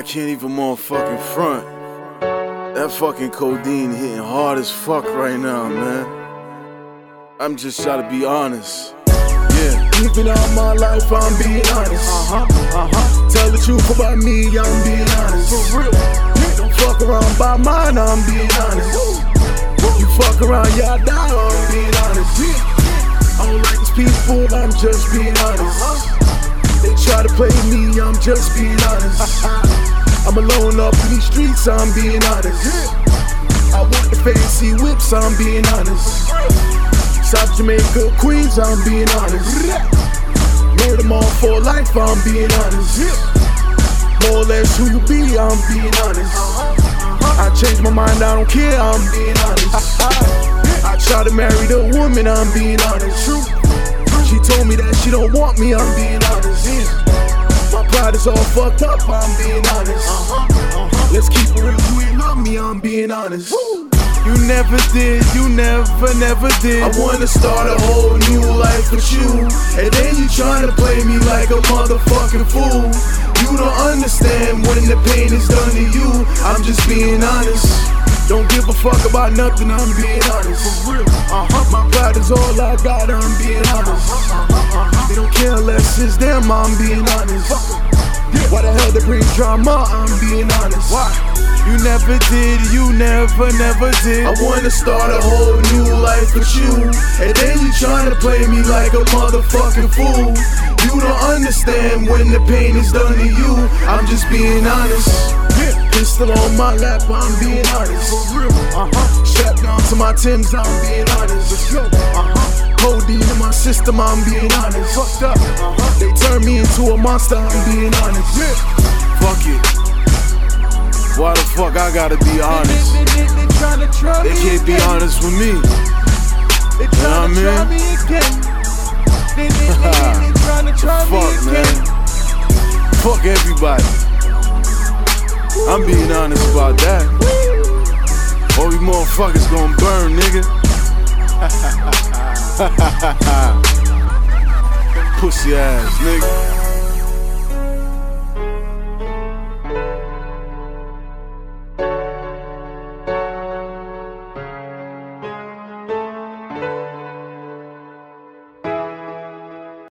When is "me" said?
14.24-14.48, 27.68-28.00, 54.68-54.76, 55.58-55.74, 62.36-62.60, 71.00-71.16, 98.46-98.62, 116.44-116.60, 124.30-124.38, 125.34-125.58, 127.74-127.82, 131.02-131.10